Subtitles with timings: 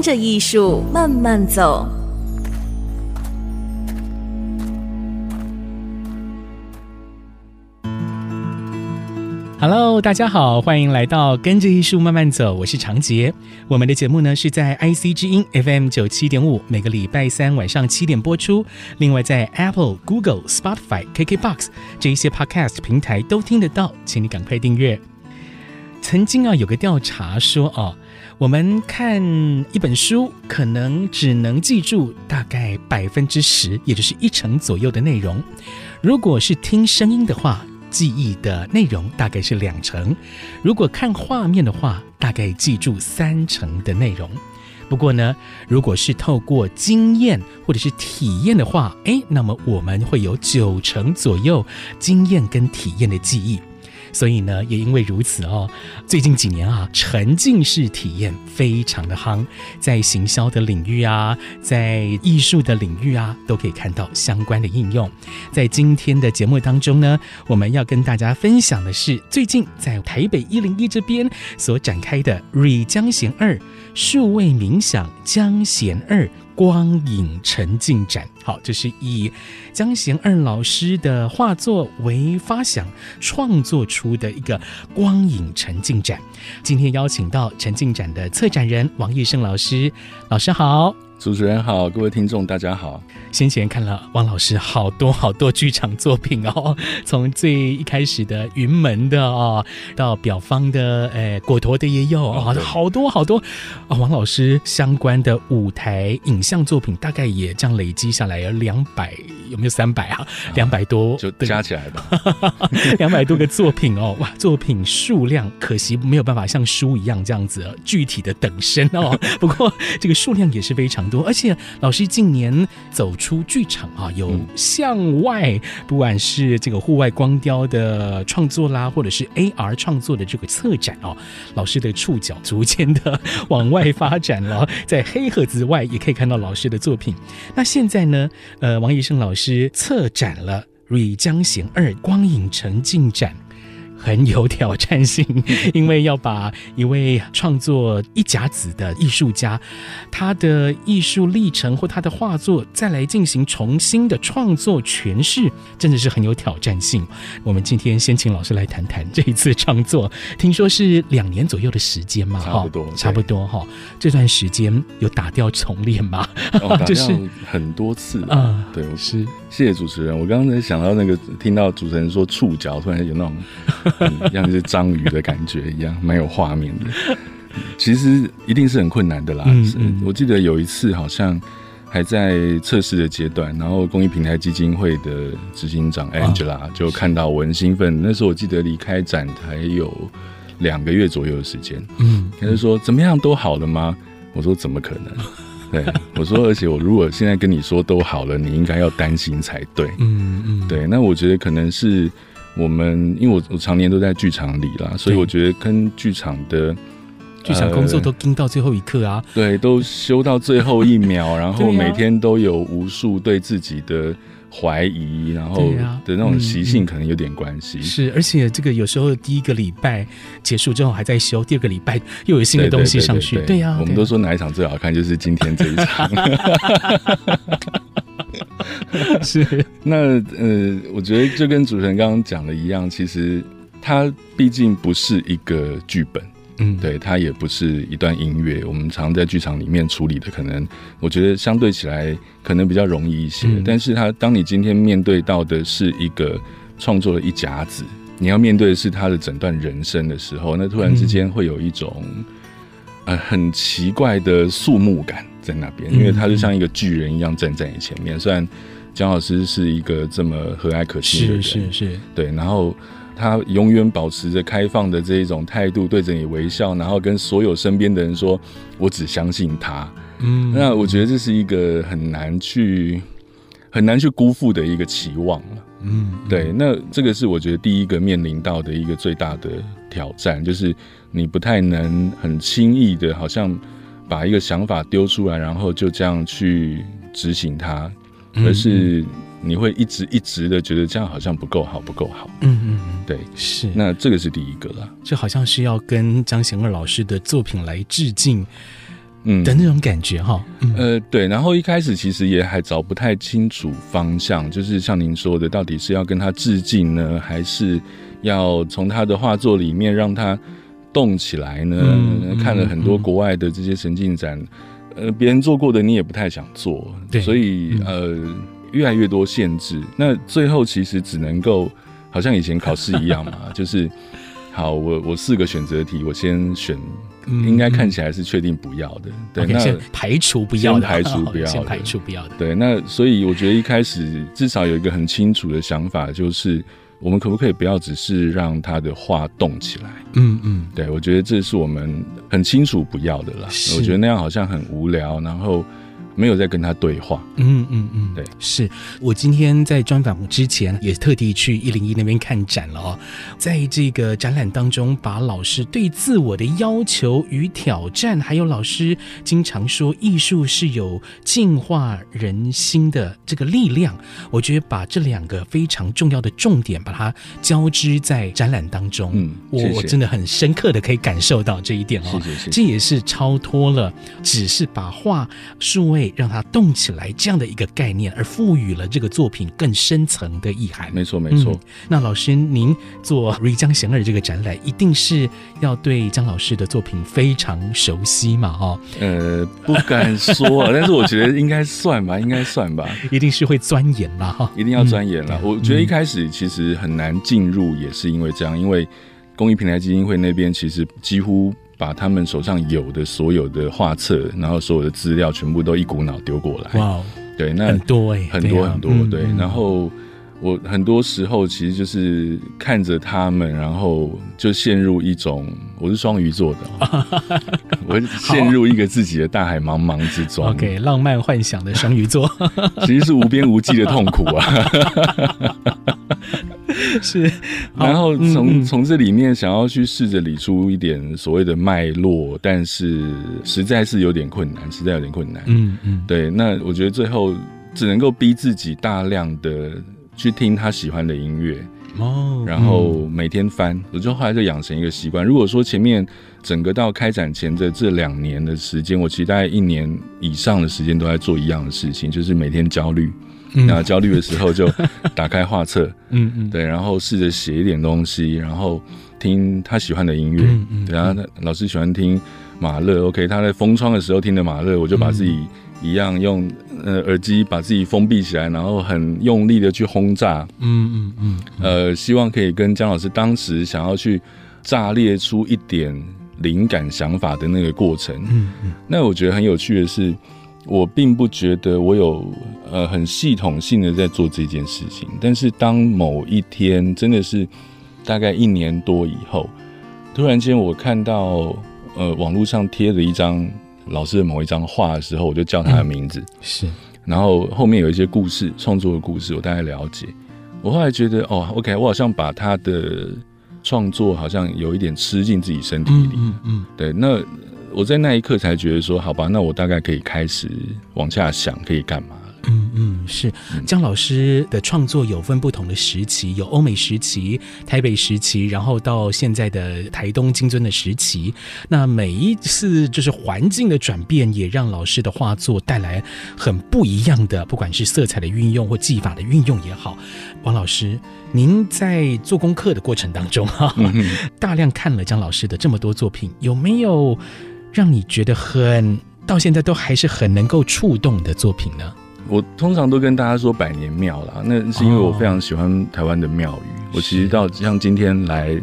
[0.00, 1.86] 跟着艺术慢慢走。
[9.60, 13.34] Hello，大家好，欢迎来到跟着艺术慢慢走，我是长杰。
[13.68, 18.64] 我们的节目呢是在 IC 之音 FM 九七点五，每个礼拜三晚上七点播出。
[18.96, 21.66] 另外在 Apple、Google、Spotify、KKBox
[21.98, 24.98] 这一些 Podcast 平台都听得到，请你赶快订阅。
[26.00, 27.94] 曾经啊有个调查说哦，
[28.40, 29.22] 我们看
[29.70, 35.42] 一本书可能只能记住大概百分之十，也就是一成左右的内容。
[36.00, 40.16] 如果是听声音的话，记忆的内容大概是两成，
[40.62, 44.30] 如果看画面的话，大概记住三成的内容。
[44.88, 45.36] 不过呢，
[45.68, 51.62] 如果是透过经验或者是体验的话，诶，那么我们会有九成左右
[51.98, 53.60] 经验跟体验的记忆。
[54.12, 55.68] 所以呢，也因为如此哦，
[56.06, 59.44] 最近几年啊，沉浸式体验非常的夯，
[59.78, 65.10] 在行销的领域啊，在艺术的领域啊，都可以看到相关的应用。
[65.52, 73.58] 在今天的节目当中呢，我们要跟大家分享的是最近在台北一零一这边所展开的“瑞江贤二
[73.94, 76.28] 数位冥想江贤二”。
[76.60, 79.32] 光影沉浸展，好，这是以
[79.72, 82.86] 江贤二老师的画作为发想
[83.18, 84.60] 创作出的一个
[84.94, 86.20] 光影沉浸展。
[86.62, 89.90] 今天邀请到沉浸展的策展人王义胜老师，
[90.28, 90.94] 老师好。
[91.18, 93.02] 主持人好，各位听众大家好。
[93.32, 103.38] 先前看了王老师好多好多剧场作品哦， 从最一开始的云门的哦，到表方的诶果陀的也有哦，好多好多
[103.88, 103.96] 啊。
[103.96, 109.14] 王老师相关的舞台影像作品大概也这样累积下来有两百，
[109.48, 110.26] 有没有三百啊？
[110.54, 112.04] 两百多就加起来吧，
[112.98, 119.16] 两百多个作品哦，哇，作品数量可惜没有办法像书一样这样子具体的等身哦。
[119.38, 131.14] 不过这个数量也是非常多，而且老师近年走出剧场啊，有向外，不管是这个户外光雕的创作啦，或者是 AR 创作的这个策展哦，
[131.54, 137.14] 老师的触角逐渐的往外发展了， 在黑盒子外也可以看到老师的作品。
[137.54, 138.28] 那现在呢，
[138.60, 143.32] 呃，王医生老师策展了《瑞江行二光影城》进展》。
[144.02, 145.24] 很有挑战性，
[145.74, 149.60] 因为要把一位创作一甲子的艺术家，
[150.10, 157.06] 他的艺术历程或他的画作再来进行重新的创作诠释，真的是很有挑战性。
[157.44, 162.40] 我们今天先请老师来谈谈这一次创作，听说是两年左右的时间嘛？
[162.42, 163.66] 差不多，差不多哈。
[163.98, 166.26] 这段时间有打掉重练吗？
[166.62, 167.14] 哦、 就是
[167.46, 168.64] 很多次啊。
[168.72, 170.18] 对，是谢谢主持人。
[170.18, 173.36] 我刚刚在想到那个，听到主持人说触角，突然有那种。
[174.32, 177.16] 像是章鱼的感觉一样，蛮有画面的。
[177.76, 179.44] 其实一定是很困难的啦。
[179.48, 181.40] 嗯嗯、我记得有一次好像
[181.88, 188.00] 还在测试的阶段，然后公益平台基金会的执行长 Angela 就看到我很兴奋。
[188.00, 189.92] 那时候我记得离开展台有
[190.60, 191.84] 两个月左右的时间。
[191.98, 193.96] 嗯，他就说怎么样都好了吗？
[194.32, 195.12] 我说怎么可能？
[195.72, 199.88] 对，我说而且我如果现在跟你说都好了，你应该要担心才对。
[199.98, 200.86] 嗯嗯，对。
[200.86, 202.08] 那我觉得可能是。
[202.56, 206.74] 我们因为我我常年都在剧场里啦，所以我觉得跟剧场的
[207.42, 214.14] 剧场工作都盯到最后一刻啊，对，都修到最后一秒， 然后每天都有无数对自己的
[214.52, 215.72] 怀疑，然后
[216.04, 217.80] 的那种习性可能有点关系。
[217.80, 220.06] 是，而且这个有时候第一个礼拜
[220.42, 223.40] 结束之后还在修，第二个礼拜又有新的东西上去。
[223.42, 226.10] 对呀，我们都说哪一场最好看，就是今天这一场。
[229.22, 229.96] 是，那
[230.38, 233.42] 呃，我觉得就跟主持人刚刚讲的一样，其实
[233.80, 236.22] 它毕竟不是一个剧本，
[236.58, 238.64] 嗯，对，它也不是一段音乐。
[238.64, 240.66] 我们常在剧场里面处理的，可能
[240.98, 243.46] 我觉得相对起来可能比较容易一些。
[243.48, 246.40] 嗯，但是它当你今天面对到的是一个
[246.78, 247.84] 创作的一甲子，
[248.18, 252.04] 你要面对的是他的整段人生的时候，那突然之间会有一种
[253.06, 255.24] 呃很奇怪的肃穆感。
[255.40, 258.18] 在那边，因为他就像一个巨人一样站在你前面。
[258.18, 258.46] 虽然
[258.94, 262.74] 江老师是一个这么和蔼可亲的人，是是是，对，然后
[263.16, 268.40] 他永远保持着开放的这一种态度，对着你微笑，然后跟所有身边的人说
[268.78, 269.90] ：“我只相信他。”
[270.20, 273.00] 嗯，那我觉得这是一个很难去
[273.70, 275.64] 很难去辜负的一个期望了。
[275.82, 279.50] 嗯，对，那这个是我觉得第一个面临到的一个最大的
[279.88, 280.76] 挑战，就是
[281.10, 283.58] 你不太能很轻易的，好像
[284.10, 286.84] 把一个想法丢出来，然后就这样去
[287.14, 287.90] 执行它，
[288.44, 289.02] 而是。
[289.42, 292.28] 你会一直一直的觉得这样好像不够好，不够好。
[292.42, 293.70] 嗯嗯嗯，对，是。
[293.74, 298.46] 那这个是第一个了，就好像是要跟江贤二老师的作品来致敬，
[299.24, 300.44] 嗯的那种感觉哈。
[300.60, 301.26] 嗯、呃，对。
[301.26, 307.80] 然后一开始其实也还找不太清楚方向，就是像您说的，到底是要跟他致敬呢，还是
[308.20, 310.38] 要从他的画作里面让他
[310.92, 311.76] 动起来呢？
[311.80, 314.38] 嗯、看了很多国外的这些神境展，
[314.96, 318.34] 嗯、呃，别人做过的你也不太想做，所以、嗯、呃。
[318.72, 321.68] 越来越多限制，那最后其实只能够，
[322.08, 323.90] 好像以前考试一样嘛， 就是，
[324.52, 326.78] 好，我我四个选择题，我先选，
[327.26, 336.64] 嗯、应该看起来是确定不要的，对那先排除不要的，排除不要的，先排除不要的，对，那所以我觉得一开始至少有一个很清楚的想法，就是
[337.00, 345.64] 我们可不可以不要只是让他的话动起来，嗯嗯，对，我觉得这是我们很清楚不要的啦，我觉得那样好像很无聊，然后。
[346.20, 347.22] 没有在跟他对话。
[347.36, 348.68] 嗯嗯嗯，对，是
[349.00, 352.98] 我今天在专访之前也特地去一零一那边看展了哦，
[353.38, 358.94] 在这个展览当中，把老师对自我的要求与挑战，还有老师
[359.24, 363.96] 经常说艺术是有净化人心的这个力量，
[364.30, 373.90] 我觉得把这两个非常重要的重点把它交织在展览当中，嗯，我我真的很深刻的可以感受到这一点哦，谢谢，这也是超脱了
[374.22, 375.26] 只是把画
[375.58, 376.09] 数位。
[376.16, 380.92] 让它动起来这样的一个概念，而赋予了这个作品更深层的意涵。
[380.92, 381.60] 没错，没错、嗯。
[381.88, 385.28] 那老师，您做《瑞江贤二》这个展览，一定是
[385.60, 388.52] 要对江老师的作品非常熟悉嘛？
[388.52, 392.88] 哈，呃，不敢说啊，但是我觉得应该算吧， 应该算吧。
[393.10, 395.40] 一定是会钻研啦，哈，一定要钻研了。
[395.42, 398.86] 嗯、我觉得一开始其实很难进入，也是因为这样，因为
[399.36, 401.54] 公益平台基金会那边其实几乎。
[401.80, 406.78] 把他们手上有的所有的画册，然后所有的资料全部都一股脑丢过来。
[406.78, 407.00] 哇
[407.38, 409.22] 对，那很多哎，很多很多，对。
[409.38, 409.90] 然后
[410.42, 416.58] 我很多时候其实就是看着他们，然后就陷入一种，我是双鱼座的，
[417.88, 420.44] 我陷入一个自己的大海茫茫之中。
[420.48, 422.30] OK，浪漫幻想的双鱼座，
[422.84, 424.44] 其实是无边无际的痛苦啊。
[427.02, 427.30] 是，
[427.76, 433.10] 然后从从、嗯、这里面想要去试着理出一点所谓的脉络，但是
[433.44, 435.42] 实在是有点困难，实在有点困难。
[435.46, 436.30] 嗯嗯，对。
[436.30, 437.34] 那我觉得最后
[437.74, 439.72] 只能够逼自己大量的
[440.16, 441.58] 去听他喜欢的音乐
[441.98, 443.80] 哦，然后每天翻。
[443.92, 445.24] 我就后来就养成一个习惯。
[445.24, 446.06] 如果说前面
[446.42, 453.12] 整个到开展前的这两年的时间，我其实大概一年以上的时间都在做一样的事情，就是每天焦虑。
[453.54, 454.68] 然后焦虑的时候就
[455.14, 458.80] 打开画册， 嗯嗯，对，然后试着写一点东西，然后
[459.18, 462.20] 听他喜欢的音乐，嗯嗯，然后他老师喜欢听
[462.58, 465.38] 马勒，OK，他在封窗的时候听的马勒，我就把自己
[465.82, 466.50] 一样用
[466.84, 474.20] 呃耳机把自己封闭起来，然后很用力的去轰炸，嗯嗯嗯，呃，希望可以跟姜老师当时想要去
[474.62, 475.94] 炸裂出一点
[476.38, 480.14] 灵感想法的那个过程，嗯嗯，那我觉得很有趣的是。
[480.66, 482.24] 我并不觉得我有
[482.70, 487.48] 呃很系统性的在做这件事情，但是当某一天真的是
[488.04, 489.48] 大概一年多以后，
[490.14, 491.56] 突然间我看到
[491.96, 493.48] 呃网络上贴了一张
[493.86, 496.68] 老师的某一张画的时候，我就叫他的名字，嗯、是，
[497.06, 500.06] 然后后面有一些故事创作的故事，我大概了解。
[500.60, 503.08] 我后来觉得哦，OK，我好像把他的
[503.62, 507.18] 创作好像有一点吃进自己身体里，嗯，嗯，嗯，对，那。
[507.72, 510.50] 我在那一刻才觉得说，好吧，那我大概可以开始
[510.94, 512.16] 往下想，可以干嘛？
[512.44, 513.30] 嗯嗯，是
[513.66, 521.34] 江老师的创作有分不同的时期，有欧美时期、台北时期，然后到现在的台东金尊的时期。
[521.68, 526.02] 那每一次就是环境的转变，也让老师的画作带来
[526.34, 529.98] 很不一样的，不管是色彩的运用或技法的运用也好。
[530.42, 530.98] 王老师，
[531.32, 533.74] 您在做功课的过程当中，哈，
[534.40, 537.18] 大量看了江老师的这么多作品，有没有？
[537.72, 541.92] 让你觉得很到现在都还是很能够触动的作品呢？
[542.28, 546.80] 我通常都跟大家说百年庙啦，那是因为我非常喜欢台湾的庙宇。
[546.80, 548.60] 哦、我其实到像今天来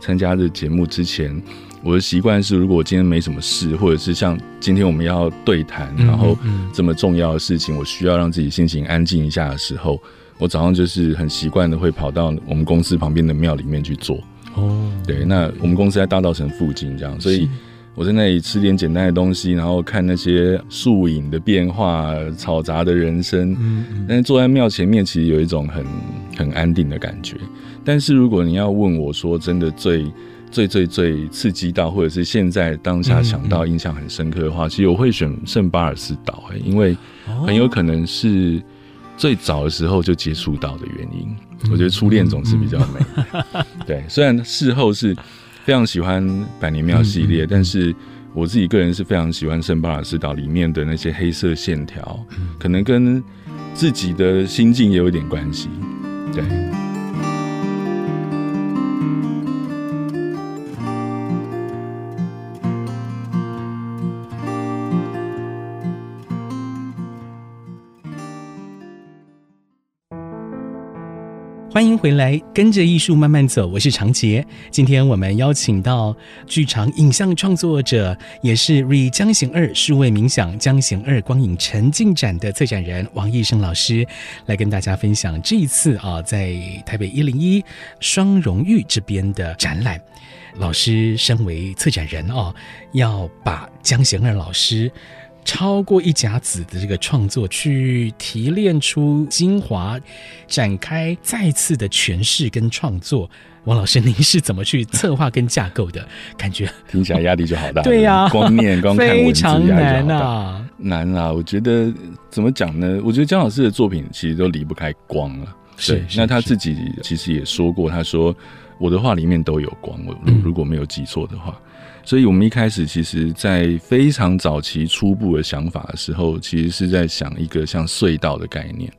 [0.00, 1.42] 参加这节目之前，
[1.82, 6.36] 我的习惯是，如果我今天没什么事，或者是像今天我们要对谈，然后
[6.72, 10.00] 这么重要的事情，我需要让自己心情安静一下的时候，
[10.38, 14.18] 我早上就是很习惯的会跑到我们公司旁边的庙里面去做。
[14.54, 17.48] 哦，对，那我们公司在大道城附近，这样，所以
[18.00, 23.52] 我在那里吃点简单的东西，然后看那些树影的变化、嘈杂的人声。
[23.60, 25.84] 嗯，嗯，但是坐在庙前面，其实有一种很
[26.34, 27.36] 很安定的感觉。
[27.84, 30.10] 但是如果你要问我说，真的最
[30.50, 36.96] 最最最刺激到，或者是现在当下想到印象很深刻的话，嗯嗯，其实我会选圣巴尔斯岛，哎，因为
[37.44, 38.62] 很有可能是
[39.18, 41.28] 最早的时候就接触到的原因。
[41.70, 44.02] 我觉得初恋总是比较美，对。
[44.08, 45.14] 虽然事后是
[45.64, 46.26] 非常喜欢
[46.58, 47.94] 百年庙系列，但是
[48.32, 52.24] 我自己个人是非常喜欢圣巴尔斯岛里面的那些黑色线条，
[52.58, 53.22] 可能跟
[53.74, 55.68] 自己的心境也有一点关系，
[56.32, 56.69] 对。
[71.72, 73.64] 欢迎回来，跟着艺术慢慢走。
[73.68, 74.44] 我是长杰。
[74.72, 84.04] 今天我们邀请到剧场影像创作者，也是 Re 江贤二数位冥想江贤二光影沉浸展的策展人王义生老师，
[84.46, 86.52] 来跟大家分享这一次啊，在
[86.84, 87.64] 台北一零一
[88.00, 90.00] 双荣誉这边的展览。
[90.56, 92.52] 老师身为策展人哦，
[92.90, 94.90] 要把江贤二老师。
[95.44, 99.98] 超过一甲子的这个创作，去提炼出精华，
[100.46, 103.28] 展开再次的诠释跟创作。
[103.64, 106.06] 王老师，您是怎么去策划跟架构的？
[106.36, 107.82] 感觉听起来压力就好大。
[107.84, 110.02] 对呀、啊，光念光看 文字，压力就好大。
[110.02, 111.32] 非常难啊！
[111.32, 111.92] 我觉得
[112.30, 113.00] 怎么讲呢？
[113.04, 115.56] 我觉得姜老师的作品其实都离不开光了。
[115.76, 118.34] 是，那他自己其实也说过，他说
[118.78, 119.98] 我的画里面都有光。
[120.06, 121.54] 我如果没有记错的话。
[121.56, 121.66] 嗯
[122.02, 128.90] 所以，我们一开始其实，在非常早期初步的想法的时候，其实是在想一个像隧道的概念。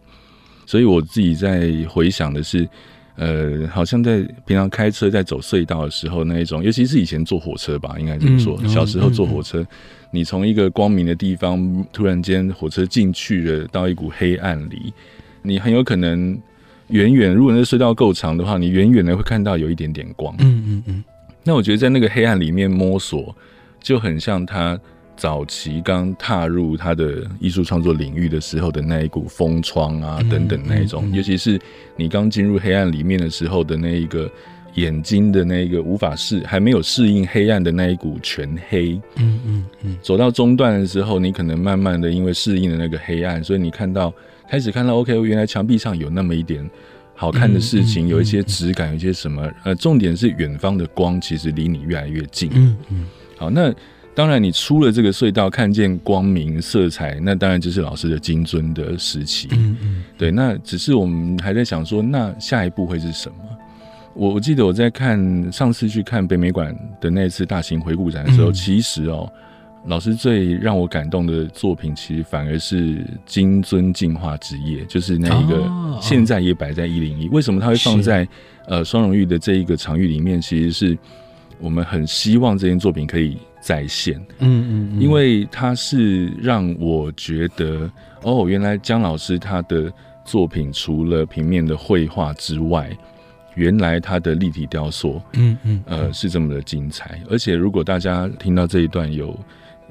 [0.66, 2.68] 所以，我自己在回想的是，
[3.16, 8.58] 呃，好像在平常开车在走隧道的时候，那一种，尤其是以前坐火车吧，应该这么说。
[8.68, 9.66] 小时候坐火车，
[10.12, 14.94] 你从一个光明的地方，突然间火车进去了，到一股黑暗里，
[15.42, 16.40] 你很有可能
[16.88, 20.34] 远远，如果那隧道够长的话，你远远的会看到有一点点光。
[20.40, 21.04] 嗯嗯嗯。
[21.44, 23.36] 那我觉得在那个黑暗里面摸索，
[23.82, 24.80] 就很像他
[25.18, 31.60] 早期刚踏入他的艺术创作领域的时候的那一股风窗啊等等那一种，尤其是
[31.96, 34.30] 你刚进入黑暗里面的时候的那一个
[34.76, 44.14] 眼睛的那一个无法适还没有适应黑暗的那一股全黑，嗯嗯嗯，走到中段的时候，你可能慢慢的因为适应了那个黑暗，所以你看到
[44.50, 46.68] 开始看到 OK，原来墙壁上有那么一点。
[47.22, 49.48] 好看的事情，有一些质感，有一些什么？
[49.64, 52.50] 呃，重点是远方的光其实离你越来越近。
[52.56, 53.06] 嗯嗯。
[53.38, 53.72] 好，那
[54.16, 59.48] 当然，你出了这个隧道，看见光明、色彩，那当然就是老师的金尊的时期。
[59.52, 60.04] 嗯嗯。
[60.18, 63.36] 对，那只是我们还在想说，那下一步会是什么？
[64.16, 69.32] 我我记得我在看上次去看北美馆的那次大型回顾展的时候，其实哦。
[69.86, 77.28] 老师最让我感动的作品，其实反而是金樽净化之夜，就是那一个现在也摆在一零一。
[77.30, 78.28] 为什么他会放在
[78.68, 80.40] 呃双荣誉的这一个场域里面？
[80.40, 80.98] 其实是
[81.60, 84.24] 我们很希望这件作品可以再现。
[84.38, 87.90] 嗯嗯，因为它是让我觉得，
[88.22, 89.92] 哦，原来江老师他的
[90.24, 92.96] 作品除了平面的绘画之外，
[93.56, 97.20] 原来他的立体雕塑，嗯嗯，呃，是这么的精彩。
[97.32, 99.36] 而且如果大家听到这一段有。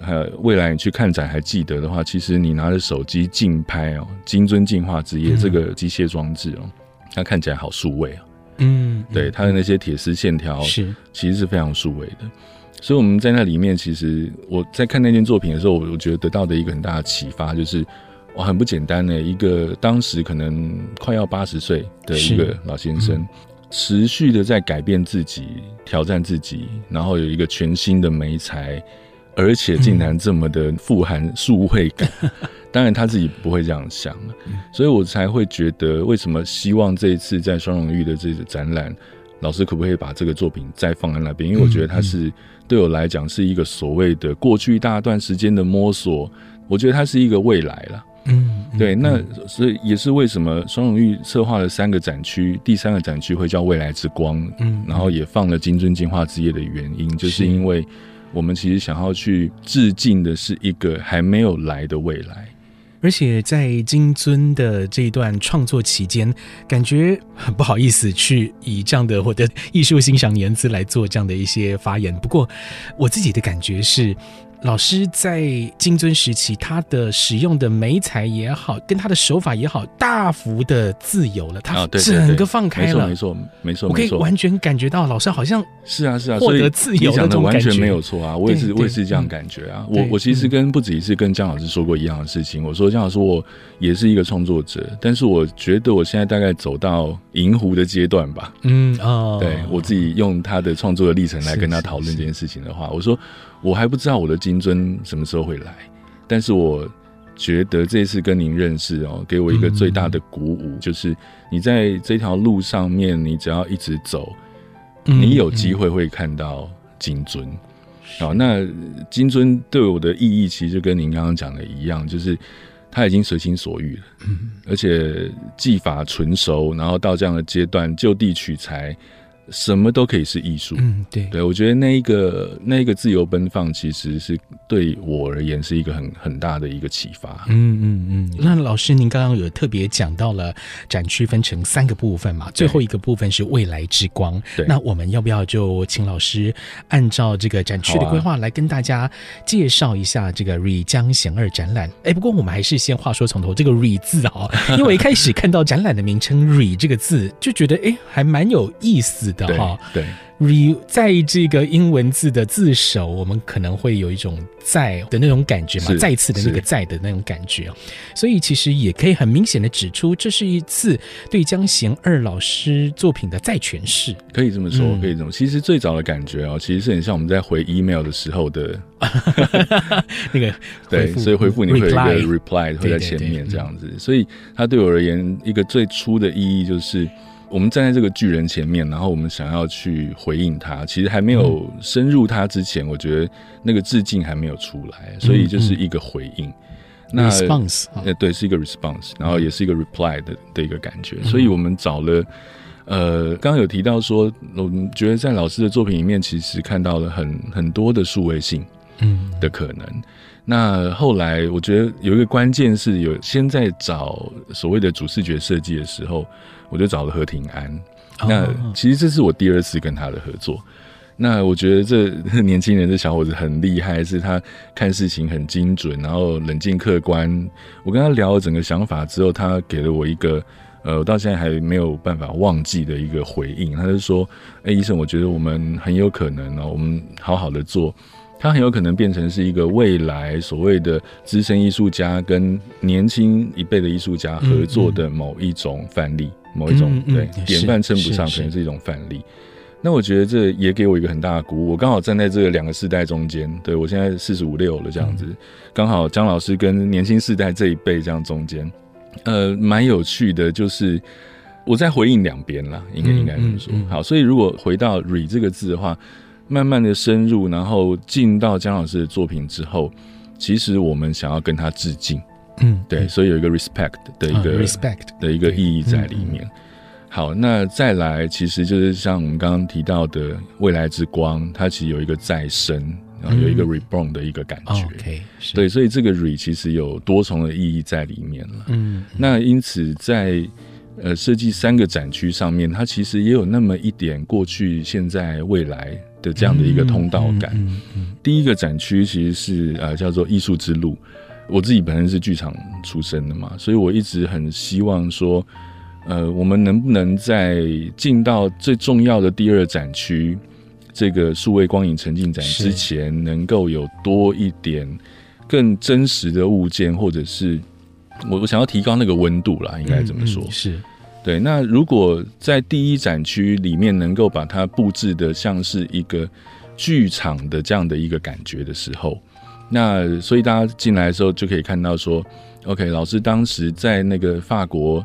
[0.02, 6.71] 呃，未来你去看展还记得的话，其实你拿着手机竞拍哦，金樽净化之夜这个机械装置哦，
[7.14, 8.25] 它看起来好数位啊。
[8.59, 12.30] 嗯，对，它的那些铁丝线条是其实是非常数位的。
[12.80, 17.85] 所以我们在那里面，其实我在看那件作品的时候，我觉得得到的一个很大的启发就是，
[18.37, 23.26] 哇，很不简单的一个当时可能快要八十岁的一个老先生，
[23.71, 25.47] 持续的在改变自己、
[25.85, 28.83] 挑战自己，然后有一个全新的媒材。
[29.37, 32.11] 而且竟然这么的富含数位感，
[32.71, 34.15] 当然他自己不会这样想，
[34.73, 38.95] 所以我才会觉得，为什么希望这一次在双荣誉的这个展览，
[39.41, 41.49] 老师可不可以把这个作品再放在那边？
[41.49, 42.31] 因为我觉得它是
[42.69, 46.31] 对我来讲是一个所谓的过去一大段时间的摸索，
[46.69, 48.05] 我觉得它是一个未来了。
[48.27, 49.19] 嗯，对，那
[49.49, 57.47] 所以也是为什么双荣誉策划了三个展区，第三个展区会叫未来之光，嗯，然后也放了金樽进化之夜的原因，就是。
[57.47, 57.87] 因为。
[58.33, 62.49] 我们其实想要去致敬的是一个还没有来的未来，
[63.01, 66.33] 而且在金尊的这一段创作期间，
[66.69, 72.15] 感觉很不好意思去以这样的我的艺术欣赏言辞来做这样的一些发言。
[72.21, 72.49] 不过，
[72.97, 74.15] 我自己的感觉是，
[74.62, 75.43] 老师在
[75.79, 93.43] 金尊时期，他的使用的媒材也好，跟他的手法也好，大幅的自由了，他整个放开了，没错没错，我可以完全感觉到老师好像是啊是啊，获得自由的，完全没有错啊，我也是我也是这样感觉啊，我我其实跟不止一次跟姜老师说过一样的事情，我说姜老师我
[93.79, 103.19] 也是一个创作者，但是我觉得我现在大概走到银狐的阶段吧，嗯哦，对我自己用他的创作的历程来跟他讨论这件事情的话，我说。
[103.62, 105.75] 我还不知道我的金尊什么时候会来，
[106.26, 106.88] 但是我
[107.37, 111.14] 觉得这次跟您认识哦，给我一个最大的鼓舞，嗯、就是
[111.52, 114.35] 你在这条路上面，你只要一直走，
[115.07, 117.47] 嗯、你有机会会看到金尊。
[118.19, 122.38] 好、嗯，那金尊对我的意义，其实就跟您刚刚讲的一样，就是
[122.90, 128.97] 他已经随心所欲了，嗯、而且技法纯熟，然后到这样的阶段就地取材。
[129.50, 134.38] 什么都可以是艺术，嗯，对，对我觉得那一个那一个自由奔放，其实是
[134.69, 138.37] 对我而言是一个很很大的一个启发，嗯嗯嗯。
[138.38, 140.54] 那老师，您刚刚有特别讲到了
[140.88, 142.50] 展区分成三个部分嘛？
[142.52, 144.64] 最后一个部分是未来之光，对。
[144.66, 146.54] 那我们要不要就请老师
[146.88, 149.11] 按照这个展区的规划来跟大家
[149.45, 151.90] 介绍一下这个芮江贤二展览？
[152.04, 159.39] 哎，不过我们还是先话说从头，这个芮字啊，因为我一开始看到展览的名称“芮”这个字，就觉得哎，还蛮有意思的。
[159.47, 160.04] 的哈，对
[160.40, 167.70] ，re 在这个英文字的字首，我们可能会有一种在的那种感觉嘛，再次的那个在的那种感觉，
[168.14, 170.99] 所以其实也可以很明显的指出，这是一次
[171.30, 175.30] 对江贤二老师作品的再诠释，可以这么说，嗯、可以这么。
[175.30, 178.80] 其实最早的感觉哦，其实是很像我们在回 email 的时候的
[180.32, 180.54] 那个，
[180.88, 187.09] 对，所以回复你会有一个 reply 会在前面这样子，所以它对我而言一个最初的意义就是。
[187.50, 193.28] 我们站在这个巨人前面，然后我们想要去回应他，其实还没有深入他之前，我觉得
[193.62, 196.52] 那个致敬还没有出来，所以就是一个回应。
[197.12, 201.21] 那 response，呃，对，是一个 response，然后也是一个 reply 的的一个感觉。
[201.25, 202.25] 所以我们找了，
[202.85, 208.64] 呃，刚刚有提到说，我们觉得在老师的作品里面，其实看到了很很多的数位性，
[209.00, 209.85] 嗯，的可能。
[210.45, 216.25] 那后来我觉得有一个关键是有先在找所谓的主视觉设计的时候。
[216.70, 217.78] 我就找了何庭安，
[218.26, 220.59] 那其实这是我第二次跟他的合作。
[221.22, 222.09] 那我觉得这
[222.40, 224.40] 年轻人这小伙子很厉害，是他
[224.74, 227.46] 看事情很精准，然后冷静客观。
[227.85, 230.42] 我跟他聊了整个想法之后，他给了我一个
[230.83, 233.76] 呃，我到现在还没有办法忘记的一个回应。
[233.76, 234.26] 他就说
[234.64, 237.94] ：“哎，医生，我觉得我们很有可能哦，我们好好的做，
[238.38, 249.23] 他很有可能变成是一个未来所谓的资深艺术家跟年轻一辈的艺术家合作的某一种范例。”某一种、对典范称不上，可能是一种范例。
[249.83, 251.71] 那我觉得这也给我一个很大的鼓舞。
[251.71, 255.25] 我刚好站在这个两个世代中间，对我现在四十五六了这样子，
[255.73, 258.71] 刚、嗯、好姜老师跟年轻世代这一辈这样中间，
[259.25, 260.53] 呃，蛮有趣的。
[260.53, 261.01] 就是
[261.65, 263.73] 我在回应两边啦，应该应该这么说。
[263.73, 265.97] 嗯嗯嗯、好，所以如果回到 “re” 这个字的话，
[266.47, 269.91] 慢慢的深入，然后进到姜老师的作品之后，
[270.37, 272.21] 其实我们想要跟他致敬。
[272.61, 276.49] 嗯，对，所以有一个 respect 的一个 respect 的一个意义在里面。
[277.12, 284.75] 好，那再来，其实就是像我们刚刚提到的未来之光，它其实有一个再生，然后有一个 reborn 的一个感觉。
[284.85, 288.66] OK，对，所以这个 re 其实有多重的意义在里面了。
[288.68, 290.40] 嗯，那因此在
[291.03, 297.53] 呃设计三个展区上面，它其实也有那么一点过去、现在、未来的这样的一个通道感。
[298.23, 300.96] 第一个展区其实是呃叫做艺术之路。
[301.51, 305.45] 我自己本身是剧场出身的嘛，所以我一直很希望说，
[306.07, 307.63] 呃，我们能不能在
[307.97, 310.39] 进到最重要的第二展区
[310.93, 314.89] 这个数位光影沉浸展之前，能够有多一点
[315.49, 317.61] 更真实的物件，或者是
[318.31, 320.43] 我我想要提高那个温度啦，应该怎么说？
[320.45, 320.81] 嗯嗯、是
[321.25, 321.41] 对。
[321.41, 326.29] 那如果在第一展区里面能够把它布置的像是一个
[326.77, 329.21] 剧场的这样的一个感觉的时候。
[329.70, 332.22] 那所以大家进来的时候就可以看到说
[332.66, 335.02] ，OK，老师当时在那个法国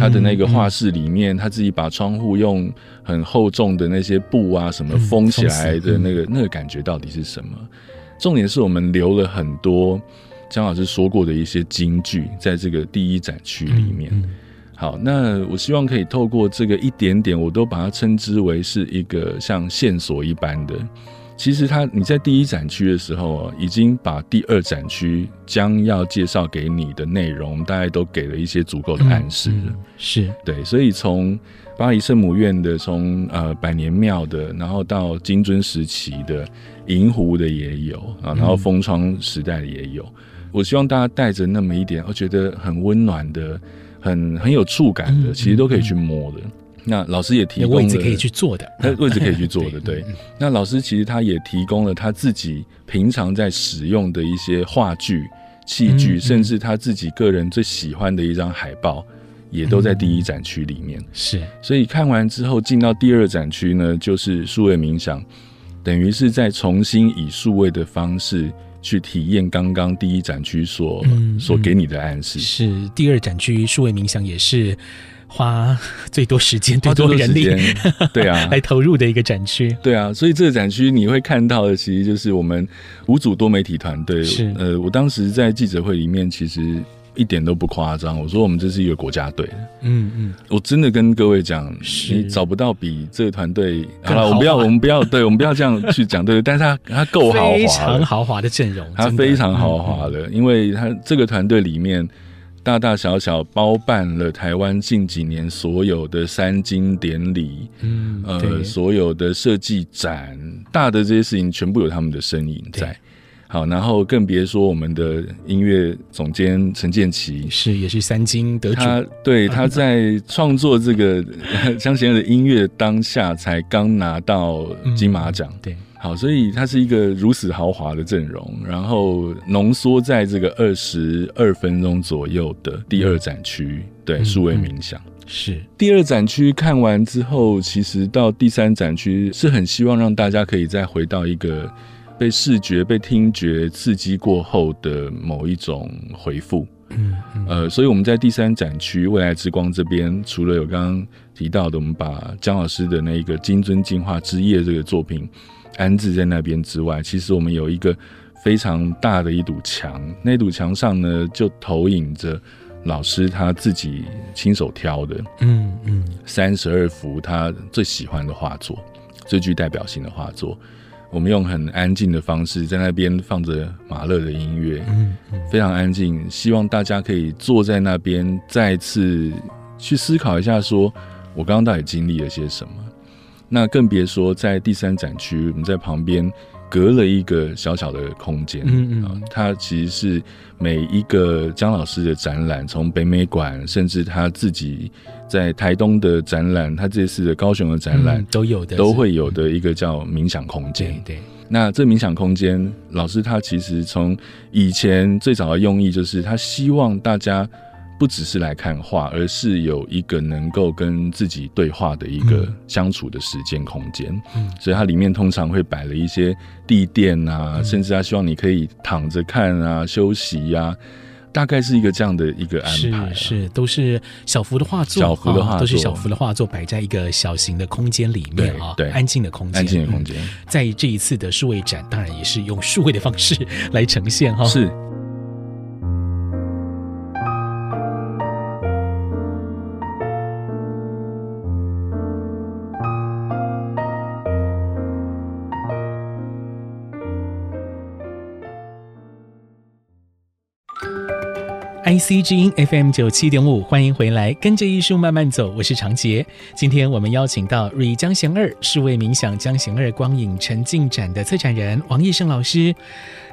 [0.00, 7.56] 他的那个画室里面，他自己把窗户用很厚重的那些布啊什么封起来的那个那个感觉到底是什么？
[8.18, 10.00] 重点是我们留了很多
[10.48, 14.10] 姜老师说过的一些金句在这个第一展区里面。
[14.74, 20.74] 好，那我希望可以透过这个一点点，我都把它称之为是一个像线索一般的。
[21.36, 29.56] 其实他你在第一展区的时候，已经把第二展区将要介绍给你的内容，大概都给了一些足够的暗示了。
[29.66, 31.38] 嗯嗯、是对，所以从
[31.76, 36.48] 巴黎圣母院的，从呃百年庙的，然后到金尊时期的
[36.86, 40.02] 银湖的也有啊，然后风窗时代的也有。
[40.04, 43.60] 嗯、我希望大家带着那么一点，我觉得很温暖的、
[44.00, 46.38] 很很有触感的，嗯、其实都可以去摸的。
[46.88, 50.04] 那老师也提供了位置可以去做的， 他位置可以去做的， 对。
[50.38, 55.24] 那老师其实他也提供了他自己平常在使用的一些话剧、
[55.66, 59.04] 器具，甚至他自己个人最喜欢的一张海报，
[59.50, 61.04] 也都在第一展区里面。
[61.12, 65.20] 是，所以看完之后进到第二展区呢，就是数位冥想，
[65.82, 68.48] 等于是在重新以数位的方式
[68.80, 71.04] 去体验刚刚第一展区所
[71.36, 72.38] 所给你的暗示。
[72.38, 74.78] 是，第二展区数位冥想也是。
[75.28, 75.78] 花
[76.10, 77.48] 最多时间、最多人力，
[78.12, 82.66] 对啊， 来投入的一个展区，对啊，所以这个展区你会看到的，其实就是我们
[83.06, 84.22] 五组多媒体团队。
[84.24, 86.82] 是，呃，我当时在记者会里面，其实
[87.14, 89.46] 一点都不夸张，我说我们这是一个国家队。
[89.82, 91.74] 嗯嗯，我真的跟各位讲，
[92.10, 102.08] 你找不到比这个团队好了，我们不要，我们不要，对，我们不要这样去讲，对，但是他他够豪华，非常豪华的阵容，他非常豪华的，因为他这个团队里面。
[102.66, 110.36] 大大小小包办了台湾近几年所有的三金典礼，嗯，呃，所有的设计展，
[110.72, 112.98] 大的这些事情全部有他们的身影在。
[113.46, 118.80] 好，然后更别说我们的音乐总监陈建奇，是也是三金得主。
[118.80, 121.24] 他对 他在创作这个
[121.78, 125.76] 香贤的音乐当下，才刚拿到金马奖，嗯，对。
[126.06, 141.68] 好，所以它是一个如此豪华的阵容，然后浓缩在这个二十二分钟左右的第二展区，对，数位冥想、嗯嗯、是第二展区看完之后，其实到第三展区是很希望让大家可以再回到一个
[142.16, 146.64] 被视觉、被听觉刺激过后的某一种回复。
[146.90, 155.28] 嗯，嗯呃，所以我们在第三展区未来之光这边，除了有刚刚提到的，我们把江老师的那个金樽净化之夜这个作品。
[155.76, 157.96] 安置在那边之外，其实我们有一个
[158.42, 162.40] 非常大的一堵墙，那堵墙上呢，就投影着
[162.84, 168.78] 老师他自己亲手挑的，嗯嗯，三十二幅他最喜欢的画作，
[169.26, 170.58] 最具代表性的画作。
[171.10, 179.32] 我们用很安静的方式在那边放着马勒的音乐，嗯嗯，非常安静，希望大家可以坐在那边，再次
[179.78, 180.92] 去思考一下，说
[181.34, 182.72] 我刚刚到底经历了些什么。
[183.48, 186.30] 那更别说在第三展区，我们在旁边
[186.68, 190.22] 隔了一个小小的空间，嗯嗯，它其实是
[190.58, 194.90] 每一个江老师的展览，从北美馆，甚至他自己
[195.28, 200.92] 在台东的展览，他这次的高雄的展览、嗯、都有的，都会有的一个叫冥想空间。
[201.04, 204.16] 对，对，那这冥想空间，老师他其实从
[204.50, 207.48] 以前最早的用意就是他希望大家。
[207.98, 214.20] 不只是来看画，而是有一个能够跟自己对话的一个相处的时间空间。
[214.34, 220.76] 嗯，所以它里面通常会摆了一些地垫啊，嗯、甚至他希望你可以躺着看啊、休息呀、啊，
[221.32, 223.08] 大概是一个这样的一个安排、啊。
[223.14, 230.28] 是，是都是小幅的画作，小幅的画作、哦、都是小幅的画作，摆在一个小型的空间里面啊，对，安静的空间，安静的空间、嗯。
[230.48, 233.34] 在这一次的数位展，当然也是用数位的方式
[233.72, 234.44] 来呈现哈。
[234.44, 234.70] 是。
[251.96, 256.24] IC 之音 FM 九七点五，欢迎回来，跟着艺术慢慢走，我是常杰。
[256.54, 262.74] 今天我们邀请到瑞江贤二数位冥想江贤二光影沉浸展的策展人王义胜老师。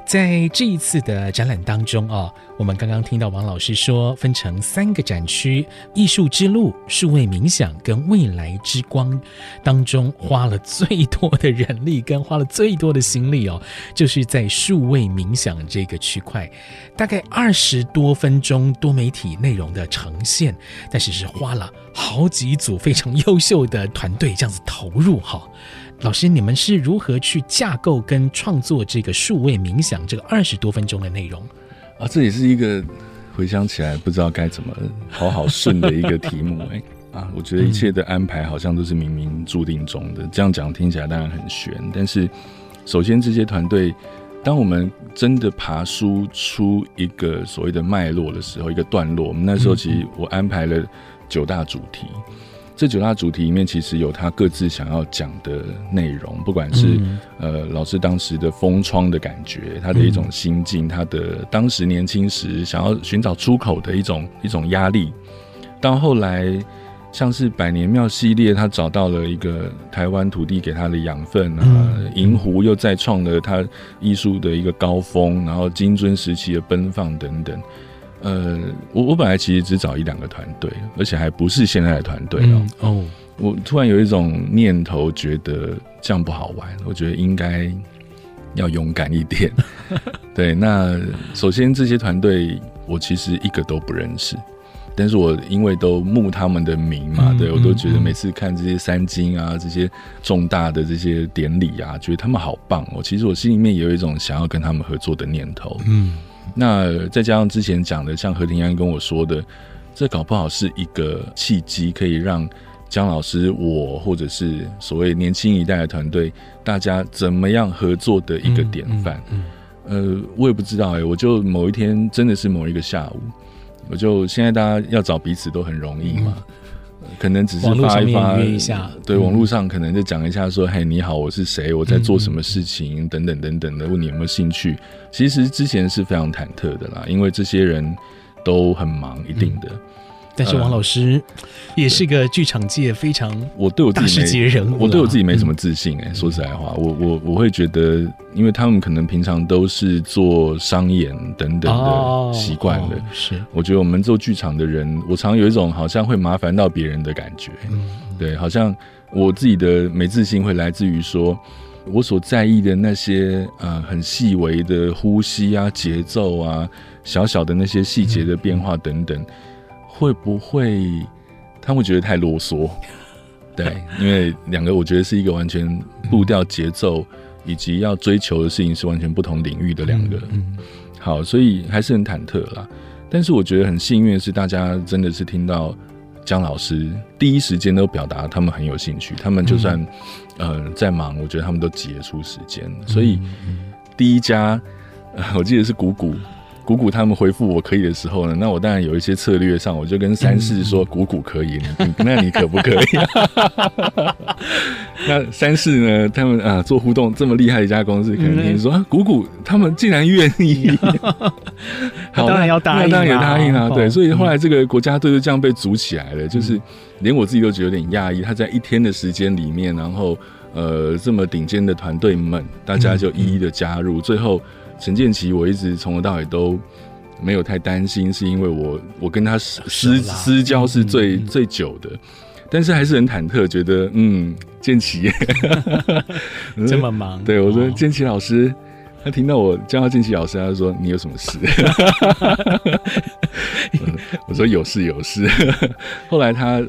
[0.06, 9.20] 在这一次的展览当中啊，我们刚刚听到王老师说，分成三个展区：艺术之路、数位冥想跟未来之光。
[9.64, 13.62] 当中花了最多的人力跟花了最多的心力哦，
[13.96, 16.52] 就是在数位冥想这个区块，
[16.98, 20.56] 大概二十多分钟多媒体内容的呈现，
[20.92, 25.50] 但是是花了好几组非常优秀的团队这样子投入哈。
[26.04, 31.42] 老师，你们是如何去架构跟创作这个数位冥想这个二十多分钟的内容？
[31.98, 32.84] 啊，这也是一个
[33.34, 34.76] 回想起来不知道该怎么
[35.10, 40.28] 好好顺的一个题目 哎、欸、啊，我觉得一切的安排好像都是冥冥注定中的。
[40.30, 42.30] 这样讲听起来当然很悬，但是
[42.86, 43.96] 首先这些团队，
[44.44, 50.86] 当我们真的爬梳出一个所谓的脉络的时候，一个段落，我们那时候其实我安排了
[51.30, 52.08] 九大主题。
[52.76, 65.14] 这九大主题里面，其实有他各自想要讲的内容，不管是、嗯、呃老师当时的风窗的感觉，他的一种心境，嗯、他的当时年轻时想要寻找出口的一种一种压力，
[65.80, 66.46] 到后来
[67.12, 73.64] 像是百年庙系列，他找到了一个台湾土地给他的养分啊，银湖、嗯、又再创了他
[74.00, 77.62] 艺术的一个高峰，然后金樽时期的奔放等等。
[78.24, 78.58] 呃，
[78.94, 82.66] 我我本来其实只找一两个团队，而且还不是现在的团队哦。
[82.80, 83.06] 哦，
[83.38, 86.66] 我突然有一种念头，觉得这样不好玩。
[86.86, 87.70] 我觉得应该
[88.56, 89.52] 要勇敢一点。
[90.34, 90.98] 对，那
[91.34, 94.38] 首先这些团队我其实一个都不认识，
[94.96, 103.04] 但是我因为都慕他们的名嘛，嗯、对我都觉得每次看这些三金啊，这些重大的这些典礼啊，觉得他们好棒哦。
[103.04, 105.78] 其实我心里面也有一种想要跟他们合作的念头。
[105.86, 106.14] 嗯。
[106.56, 109.44] 那再加上之前讲的，像何庭安跟我说的，
[109.96, 112.48] 这搞不好是一个契机，可以让
[112.90, 116.32] 江老师我或者是所谓年轻一代的团队，
[116.64, 119.22] 大家怎么样合作的一个典范。
[119.32, 119.44] 嗯，
[119.88, 123.20] 嗯，呃，我也不知道哎、欸，我就某一天真的是某一个下午，
[123.90, 126.34] 我就现在大家要找彼此都很容易嘛。
[126.38, 126.44] 嗯
[127.20, 128.90] 可能只是发一发，一下。
[129.06, 134.78] 对，网络上可能就讲一下说，嘿，你好，我是谁，我在做什么事情，等等等等的，问你有没有兴趣。
[135.12, 137.96] 其实之前是非常忐忑的啦，因为这些人
[138.44, 139.70] 都很忙，一定的。
[140.36, 141.22] 但是王老师
[141.76, 146.10] 也是个剧场界非常我对我自己没人物，我对我自己没什么自信哎、欸。
[146.10, 148.00] 嗯、说实在话，我我我会觉得，
[148.34, 153.40] 因为他们可能平常都是做商演等等的习惯的，是。
[153.54, 157.52] 我觉得我们做剧场的人，我常有一种好像会麻烦到别人的感觉。
[157.70, 158.76] 嗯，对，好像
[159.12, 161.38] 我自己的没自信会来自于说，
[161.86, 166.68] 我所在意的那些呃很细微的呼吸啊、节奏啊、
[167.04, 169.24] 小小的那些细节的变化等等。
[169.96, 170.90] 会不会
[171.62, 172.68] 他们觉得太啰嗦？
[173.56, 175.80] 对，因为两个我觉得是一个完全
[176.10, 177.06] 步调、节奏
[177.46, 180.20] 以及要追求的事情是完全不同领域的两个。
[181.00, 182.68] 好，所以还是很忐忑啦。
[183.12, 185.78] 但是我觉得很幸运的是，大家真的是听到
[186.26, 189.88] 姜老师第一时间都表达他们很有兴趣，他们就算
[190.40, 192.70] 呃在忙，我觉得他们都挤得出时间。
[192.88, 193.20] 所以
[193.96, 194.60] 第一家，
[195.36, 196.16] 我记得是鼓鼓。
[196.66, 202.86] 鼓鼓他们回复我可以的时候呢，那我当然有一些策略上，我就跟三世说鼓鼓可以，嗯、 那你可不可以？
[205.08, 206.10] 那三世呢？
[206.10, 210.72] 他们啊做互动这么厉害的一家公司，可能听说、嗯、啊鼓鼓他们竟然愿意，
[212.14, 213.70] 好，当然要答应，当然也答应啊。
[213.70, 216.60] 对，所以后来这个国家队就这样被组起来了，就是
[217.00, 218.22] 连我自己都觉得有点讶异。
[218.22, 220.18] 他在一天的时间里面，然后
[220.54, 224.42] 呃这么顶尖的团队们，大家就一一的加入，最后。
[224.80, 226.60] 陈建奇，我一直从头到尾都
[227.22, 231.90] 没有太担心，是因为我我跟他私私私交是最、嗯、最久的，
[232.50, 235.10] 但是还是很忐忑，觉得嗯，建奇
[236.68, 238.54] 这么忙，对我说建奇老师，
[239.04, 241.40] 他听到我叫他建骐老师，他就说你有什么事？
[244.28, 245.30] 我说有事有事。
[246.10, 246.62] 后来他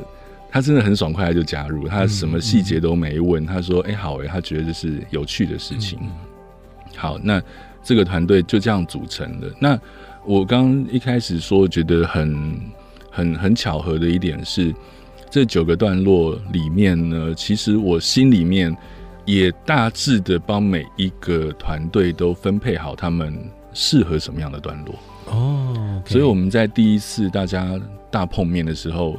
[0.52, 5.98] 他真的很爽快，他就加入，他什么细节都没问，他说哎、欸、好哎，他觉得这是有趣的事情。
[6.94, 7.42] 好，那。
[7.84, 9.52] 这个团队就这样组成的。
[9.60, 9.78] 那
[10.24, 12.60] 我刚刚一开始说，觉得很
[13.10, 14.74] 很很巧合的一点是，
[15.30, 18.74] 这九个段落里面呢，其实我心里面
[19.26, 23.38] 也大致的帮每一个团队都分配好他们
[23.72, 24.94] 适合什么样的段落。
[25.26, 26.12] 哦，okay.
[26.12, 27.78] 所以我们在第一次大家
[28.10, 29.18] 大碰面的时候，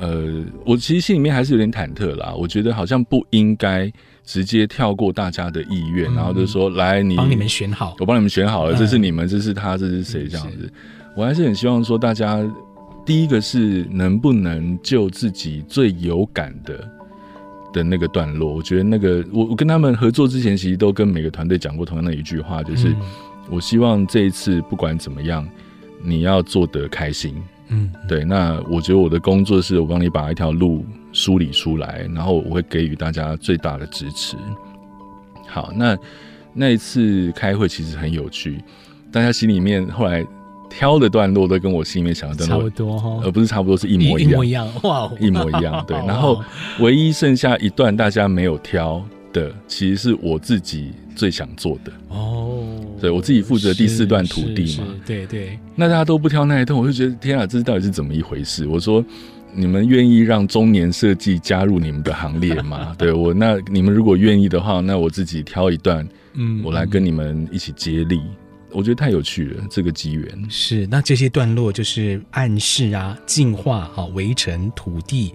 [0.00, 2.34] 呃，我其实心里面还是有点忐忑啦。
[2.36, 3.92] 我觉得好像不应该。
[4.22, 10.28] 直接跳过大家的意愿，然后就说：“来，你帮你们选好，我帮你们选好了，这是你们，这是他，这是谁？
[10.28, 10.72] 这样子，
[11.16, 12.38] 我还是很希望说，大家
[13.04, 16.88] 第一个是能不能就自己最有感的
[17.72, 18.54] 的那个段落。
[18.54, 22.94] 我觉得那个，我我跟他们合作之前，其实都跟每个团队讲过同样的一句话，就是
[23.50, 25.48] 我希望这一次不管怎么样，
[26.04, 27.34] 你要做得开心。”
[27.70, 34.36] 嗯，对，那我觉得我的工作是我帮你把一条路梳理出来，然后我会给予大家最大的支持。
[35.46, 35.96] 好，那
[36.52, 38.62] 那一次开会其实很有趣，
[39.12, 40.26] 大家心里面后来
[40.68, 45.84] 挑的段落都跟我心里面想的段落差不多，而不是差不多是一模一样，一模一样，哇，一模一样。
[45.86, 46.40] 对，然后
[46.78, 52.66] 唯一剩下一段大家没有挑的，其实是我自己最想做的哦。
[53.00, 55.58] 对，我自己负责第四段土地嘛，对对。
[55.74, 58.66] 那大家都不挑那一段，我就觉得天啊，这到底是怎么一回事？
[58.66, 59.04] 我说，
[59.54, 62.94] 你们愿意让中年设计加入你们的行列吗？
[62.98, 68.20] 对我，那你们如果愿意的话，那我自己挑一段，嗯，我来跟你们一起接力。
[68.72, 70.86] 我觉得太有趣了，这个机缘是。
[70.86, 75.34] 那这些段落就是暗示啊，净化啊，围城、土地、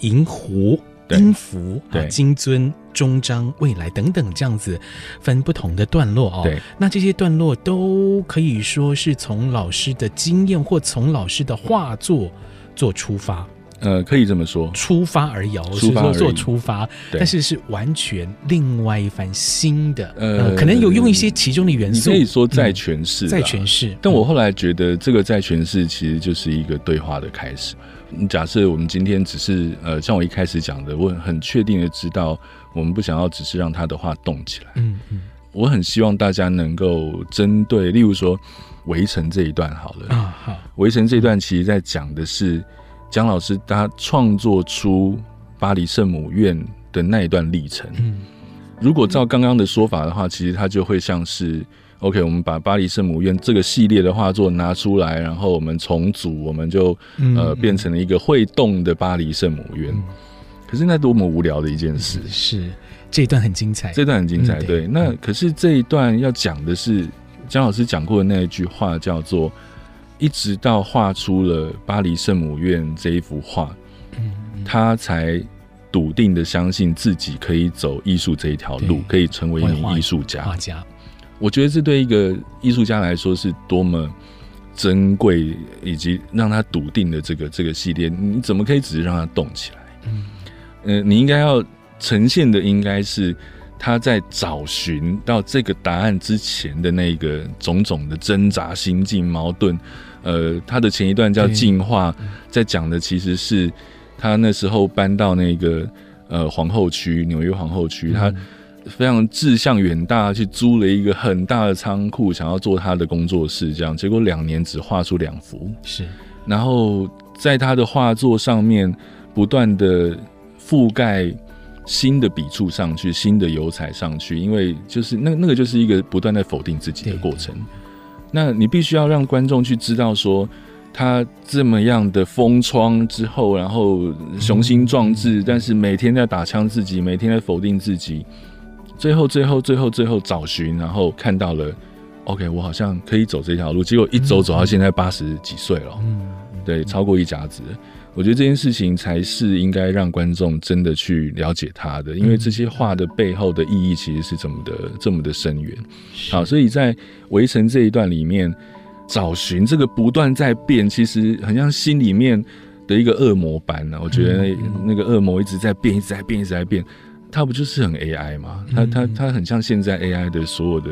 [0.00, 0.78] 银狐、
[1.18, 4.80] 阴符啊，金樽、终章、未来等等这样子
[5.20, 6.40] 分不同的段落哦。
[6.44, 12.30] 对，那这些段落都可以说是从老师的经验或从老师的画作
[12.74, 13.46] 做出发。
[13.80, 23.94] 呃，可以这么说，出发而已，是说做出发，但是是完全另外一番新的，呃，可能有用一些其中的元素，可以说在诠释，在诠释。
[24.00, 27.74] 但我后来觉得，这个在诠释其实就是一个对话的开始。
[28.28, 32.38] 假设我们今天只是，呃，像我一开始讲的，我很确定的知道，
[32.74, 35.20] 我们不想要只是让他的话动起来，嗯嗯，
[35.52, 38.38] 我很希望大家能够针对，例如说
[38.86, 40.14] 围城这一段好了。
[40.14, 42.64] 啊，好，围城这一段其实在讲的是。
[43.10, 45.16] 姜老师他创作出
[45.56, 48.22] 巴黎圣母院的那一段历程，嗯，
[48.80, 51.64] 如果照刚刚的说法的话，其实他就会像是
[52.04, 56.96] OK，我们把巴黎圣母院这个系列的画作拿出来，然后我们重组，我们就
[57.36, 59.94] 呃变成了一个会动的巴黎圣母院。
[60.66, 62.20] 可是那多么无聊的一件事！
[62.28, 62.70] 是
[63.10, 64.58] 这一段很精彩，这段很精彩。
[64.60, 67.06] 对，那可是这一段要讲的是
[67.48, 69.50] 姜老师讲过的那一句话，叫做。
[70.16, 73.74] 一直到画出了巴黎圣母院这一幅画，
[74.64, 75.42] 他才
[75.90, 80.44] 笃定的相信自己可以走艺术这一条路，可以成为一名艺术家。
[80.44, 80.82] 画家，
[81.38, 84.08] 我觉得这对一个艺术家来说是多么
[84.74, 89.78] 珍贵，以及让他笃定的这个这个系列，你怎么可以只是让他动起来？
[90.06, 90.24] 嗯，
[90.84, 91.62] 呃，你应该要
[91.98, 93.34] 呈现的应该是
[93.78, 99.78] 他在找寻到这个答案之前的那个种种的挣扎、心境、矛盾。
[100.22, 102.10] 呃，他的前一段叫《进化》，
[102.48, 103.70] 在讲的其实是
[104.16, 105.86] 他那时候搬到那个
[106.28, 108.32] 呃皇后区，纽约皇后区，他
[108.86, 116.04] 非常志向远大，去租了一个很大的仓库，想要做他的工作室，这样结果两年只画出两幅，是，
[116.46, 118.94] 然后在他的画作上面
[119.32, 120.16] 不断的
[120.60, 121.32] 覆盖
[121.86, 127.54] 新的笔触上去，新的油彩上去，因为就是那那个就是一个不断在否定自己的过程。
[128.30, 130.48] 那你必须要让观众去知道，说
[130.92, 138.24] 他这么样的封窗之后，然后雄心壮志，但是每天在打枪自己，每天在否定自己，
[138.96, 141.74] 最后最后最后最后找寻，然后看到了
[142.24, 145.98] ，OK，我好像可以走这条路，结果一走走到现在八十几岁了，
[146.64, 147.62] 对，超过一甲子。
[148.16, 155.76] 我觉得这件事情才是应该让观众真的去了解他的，因为这些话的背后的意义其实是这么的这么的深远。
[156.30, 156.96] 好，所以在
[157.30, 158.54] 围城这一段里面，
[159.08, 162.40] 找寻这个不断在变，其实很像心里面
[162.86, 163.98] 的一个恶魔般呢。
[164.00, 166.84] 我觉得那个恶魔一直在变，一直在变，一直在变，
[167.34, 168.64] 它不就是很 AI 吗？
[168.74, 170.90] 它它它很像现在 AI 的所有的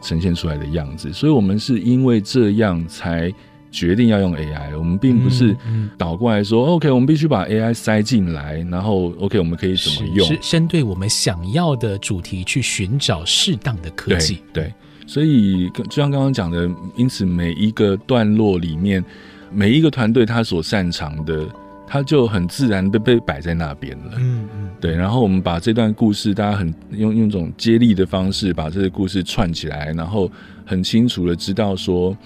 [0.00, 1.12] 呈现出来的样子。
[1.12, 3.32] 所以我们是因为这样才。
[3.72, 5.56] 决定要用 AI，我们并不是
[5.96, 10.26] 倒过来说、嗯嗯、OK，我们必须把 AI 塞进来，然后 OK，我们可以怎么用？
[10.26, 14.42] 是针对我们想要的主题去寻找适当的科技。
[14.52, 14.74] 对，对，
[15.06, 19.04] 所以就像刚刚讲的，因此每一个段落里面，
[19.52, 21.46] 每一个团队他所擅长的，
[21.90, 24.12] 他就很自然的被摆在那边了。
[24.18, 24.94] 嗯嗯，对。
[24.94, 30.30] 然后我们把这段故事，大家很用用一种接力的方式把这个故事串起来，然后
[30.64, 32.16] 很清楚的知道说。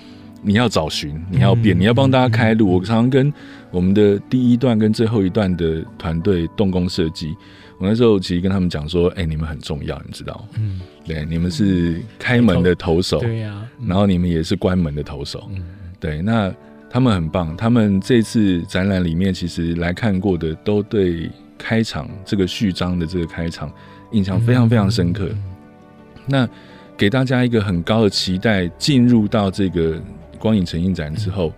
[0.46, 2.74] 你要找寻，你要变，你要帮大家开路。
[2.74, 3.32] 我常常跟
[3.70, 7.34] 我们的第一段跟最后一段的团队动工设计，
[7.78, 10.46] 我那时候其实跟他们讲说：“哎，你们很重要，你知道？
[10.58, 15.48] 嗯，对，你们是开门的投手，对呀，然后你们也是关门的投手，
[15.98, 16.20] 对。
[16.20, 16.54] 那
[16.94, 21.28] 他们很棒，他们这次展览里面其实来看过的，都对
[21.58, 23.68] 开场这个序章的这个开场
[24.12, 25.28] 印象非常非常深刻。
[26.24, 26.48] 那
[26.96, 30.00] 给大家一个很高的期待，进入到这个。
[30.38, 31.50] 光影成印展之后，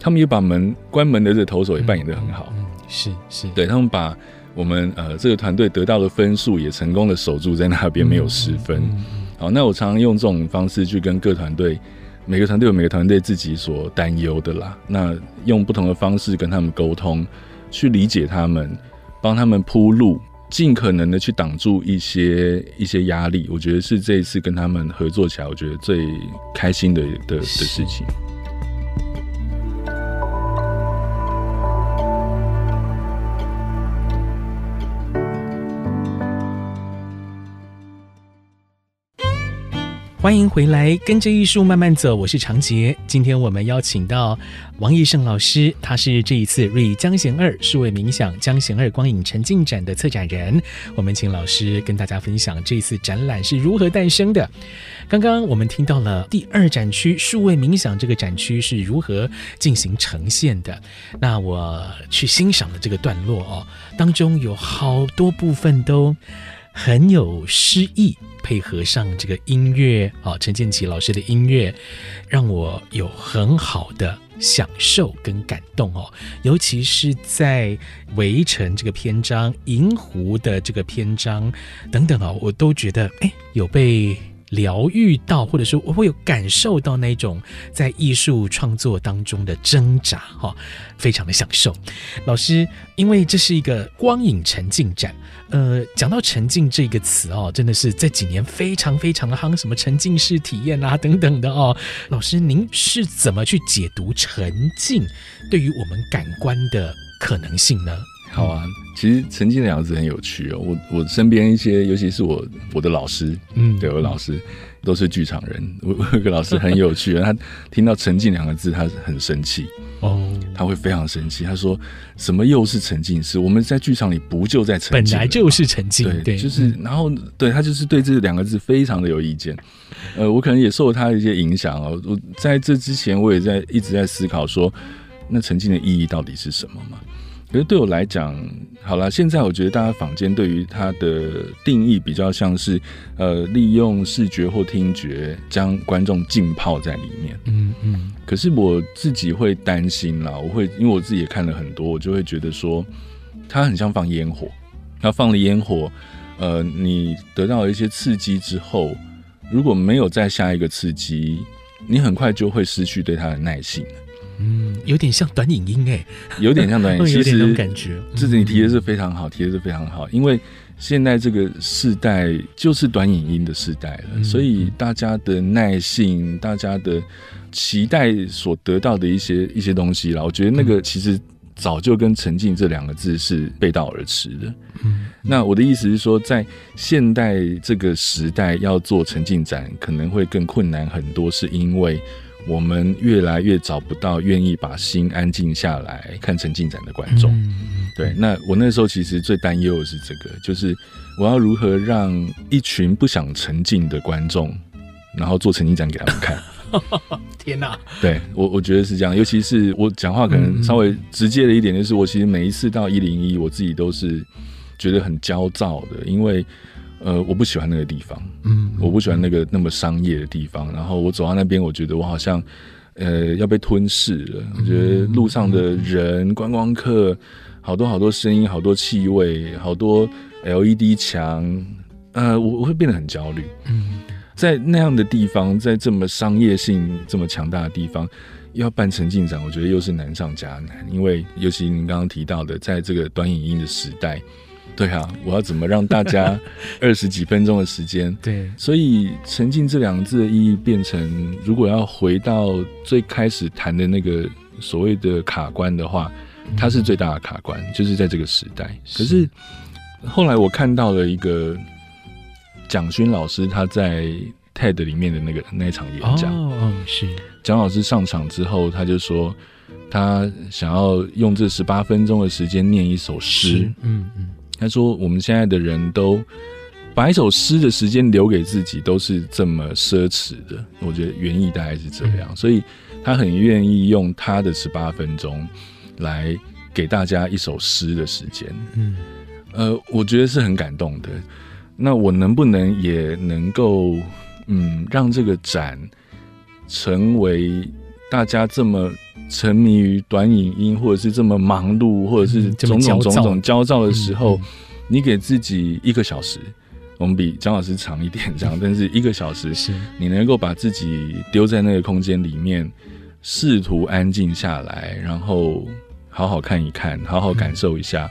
[0.00, 4.16] 他们也把门关门的这个投手也扮演的很好，嗯，是是，对他们把
[4.54, 8.82] 我们呃这个团队得到的分数也成功的守住在那边，没有失分。
[9.38, 11.78] 好，那我常常用这种方式去跟各团队，
[12.24, 17.26] 每个团队有每个团队自己所担忧的啦，那用不同的方式跟他们沟通，
[17.70, 18.76] 去理解他们，
[19.20, 26.06] 帮他们铺路，尽可能的去挡住一些一些压力，我觉得是这一次跟他们合作起来，我觉得最
[26.54, 28.06] 开心的的的事情。
[40.22, 42.14] 欢迎回来，跟着艺术慢慢走。
[42.14, 42.96] 我是长杰。
[43.08, 44.38] 今天我们邀请到
[44.78, 50.62] 王义胜老师，他是这一次瑞江贤二数位冥想江贤二光影沉浸展的策展人。
[50.94, 54.48] 我们请老师跟大家分享这次展览是如何诞生的。
[55.08, 60.80] 刚刚我们听到了第二展区数位冥想这个展区是如何进行呈现的。
[61.18, 63.66] 那我去欣赏的这个段落哦，
[63.98, 66.14] 当中有好多部分都
[66.72, 68.16] 很有诗意。
[68.42, 71.74] 配合上这个音乐啊，陈建奇老师的音乐，
[72.28, 76.12] 让我有很好的享受跟感动哦。
[76.42, 77.78] 尤其是在
[78.16, 81.52] 围城这个篇章、银湖的这个篇章
[81.90, 84.16] 等等啊，我都觉得哎，有被。
[84.52, 87.40] 疗愈到，或者说我会有感受到那种
[87.72, 90.54] 在艺术创作当中的挣扎，哈，
[90.98, 91.74] 非常的享受。
[92.26, 95.14] 老师，因为这是一个光影沉浸展，
[95.48, 101.74] 呃，讲到沉浸这个词哦，真的是这几年非常非常的夯，什么沉浸式体验啊等等的哦。
[102.10, 105.02] 老师，您是怎么去解读沉浸
[105.50, 107.98] 对于我们感官的可能性呢？
[108.32, 108.64] 好啊，
[108.96, 110.58] 其实沉浸两个字很有趣哦。
[110.58, 114.40] 我我身边一些，尤其是我我的老师，嗯，对，我老师
[114.82, 115.76] 都是剧场人。
[115.82, 117.36] 我我有个老师很有趣， 他
[117.70, 119.66] 听到沉浸两个字，他很生气
[120.00, 121.44] 哦，他会非常生气。
[121.44, 121.78] 他说
[122.16, 123.38] ：“什么又是沉浸式？
[123.38, 125.12] 我们在剧场里不就在沉浸？
[125.12, 126.70] 本来就是沉浸，对，对就是。
[126.82, 129.54] 然后对他就是对这两个字非常的有意见。
[130.16, 132.00] 呃，我可能也受他的一些影响哦。
[132.06, 134.72] 我在这之前，我也在一直在思考说，
[135.28, 136.98] 那沉浸的意义到底是什么嘛？
[137.52, 138.34] 可是对我来讲，
[138.82, 142.80] 好了，现在我觉得大家坊间对于它的定义比较像是，
[143.18, 147.38] 呃，利用视觉或听觉将观众浸泡在里面。
[147.44, 148.12] 嗯嗯。
[148.24, 152.84] 可是我自己会担心啦，我会因为我自己也看了很多，我就会觉得说，
[153.48, 154.48] 它很像放烟火。
[155.02, 155.92] 那放了烟火，
[156.38, 158.96] 呃，你得到了一些刺激之后，
[159.50, 161.40] 如果没有再下一个刺激，
[161.86, 163.84] 你很快就会失去对它的耐性。
[164.44, 166.04] 嗯，有点像短影音哎，
[166.40, 167.96] 有点像短影音， 有点那种感觉。
[168.16, 170.40] 这是你提的是非常好，提的是非常好，因为
[170.78, 177.00] 现在这个世代就是短影音的时代了，嗯，所以大家的耐性，大家的
[177.52, 181.16] 期待所得到的一些一些东西啦，我觉得那个其实
[181.54, 184.52] 早就跟沉浸这两个字是背道而驰的。
[184.84, 192.02] 嗯，那我的意思是说，在现代这个时代要做沉浸展，可能会更困难很多，是因为。
[192.46, 197.32] 我们越来越找不到愿意把心安静下来看沉浸展的观众。
[197.94, 200.74] 对，那我那时候其实最担忧的是这个，就是
[201.18, 202.12] 我要如何让
[202.50, 204.56] 一群不想沉浸的观众，
[205.16, 206.42] 然后做沉浸展给他们看。
[207.38, 207.78] 天哪！
[208.00, 214.24] 对，我我觉得是这样，尤其是我讲话可能稍微直接的一点，就是我其实每一次到一零一，我自己都是
[214.78, 216.44] 觉得很焦躁的，因为。
[217.04, 220.72] 呃，我不喜欢那个地方，嗯，我不喜欢那个那么商业的地方。
[220.72, 222.42] 然后我走到那边，我觉得我好像，
[222.94, 224.42] 呃，要被吞噬了。
[224.56, 227.16] 我觉得路上的人、观光客，
[227.60, 230.08] 好多好多声音，好多气味，好多
[230.44, 231.66] LED 墙，
[232.12, 233.42] 呃，我我会变得很焦虑。
[233.66, 234.00] 嗯，
[234.36, 238.08] 在那样的地方，在这么商业性这么强大的地方，
[238.52, 240.86] 要办沉浸展，我觉得又是难上加难。
[240.88, 244.22] 因为尤其您刚刚提到的，在这个短影音的时代。
[244.74, 246.38] 对啊，我要怎么让大家
[246.80, 248.16] 二十几分钟的时间？
[248.22, 252.52] 对，所以“沉浸”这两个字的意义变成，如果要回到
[252.84, 254.28] 最开始谈的那个
[254.60, 256.10] 所谓的卡关的话，
[256.56, 258.76] 它是最大的卡关，就是在这个时代。
[258.96, 259.28] 可是
[260.04, 261.56] 后来我看到了一个
[262.66, 264.06] 蒋勋老师他在
[264.54, 267.06] TED 里面的那个那一场演讲，哦，是
[267.42, 269.34] 蒋老师上场之后，他就说
[269.90, 274.30] 他想要用这十八分钟的时间念一首诗，嗯嗯。
[274.62, 276.22] 他说：“我们现在的人都
[276.94, 280.64] 把一首诗的时间留给自己，都是这么奢侈的。
[280.78, 282.62] 我觉得原意大概是这样，所以
[283.02, 285.44] 他很愿意用他的十八分钟
[285.96, 286.38] 来
[286.72, 288.48] 给大家一首诗的时间。
[288.74, 288.96] 嗯，
[289.52, 291.08] 呃，我觉得是很感动的。
[291.74, 293.96] 那我能不能也能够，
[294.46, 295.76] 嗯，让这个展
[296.68, 297.68] 成为
[298.12, 298.88] 大家这么。”
[299.32, 304.38] 沉迷于短影音，或者是这么忙碌，或者是种种种种焦躁的时候，
[304.88, 306.38] 你给自己一个小时，
[306.98, 312.70] 我们比张老师长一点，这样， 但是一个小时，是你能够把自己丢在那个空间里面，
[313.22, 315.66] 试图安静下来，然后
[316.10, 318.06] 好好看一看，好好感受一下，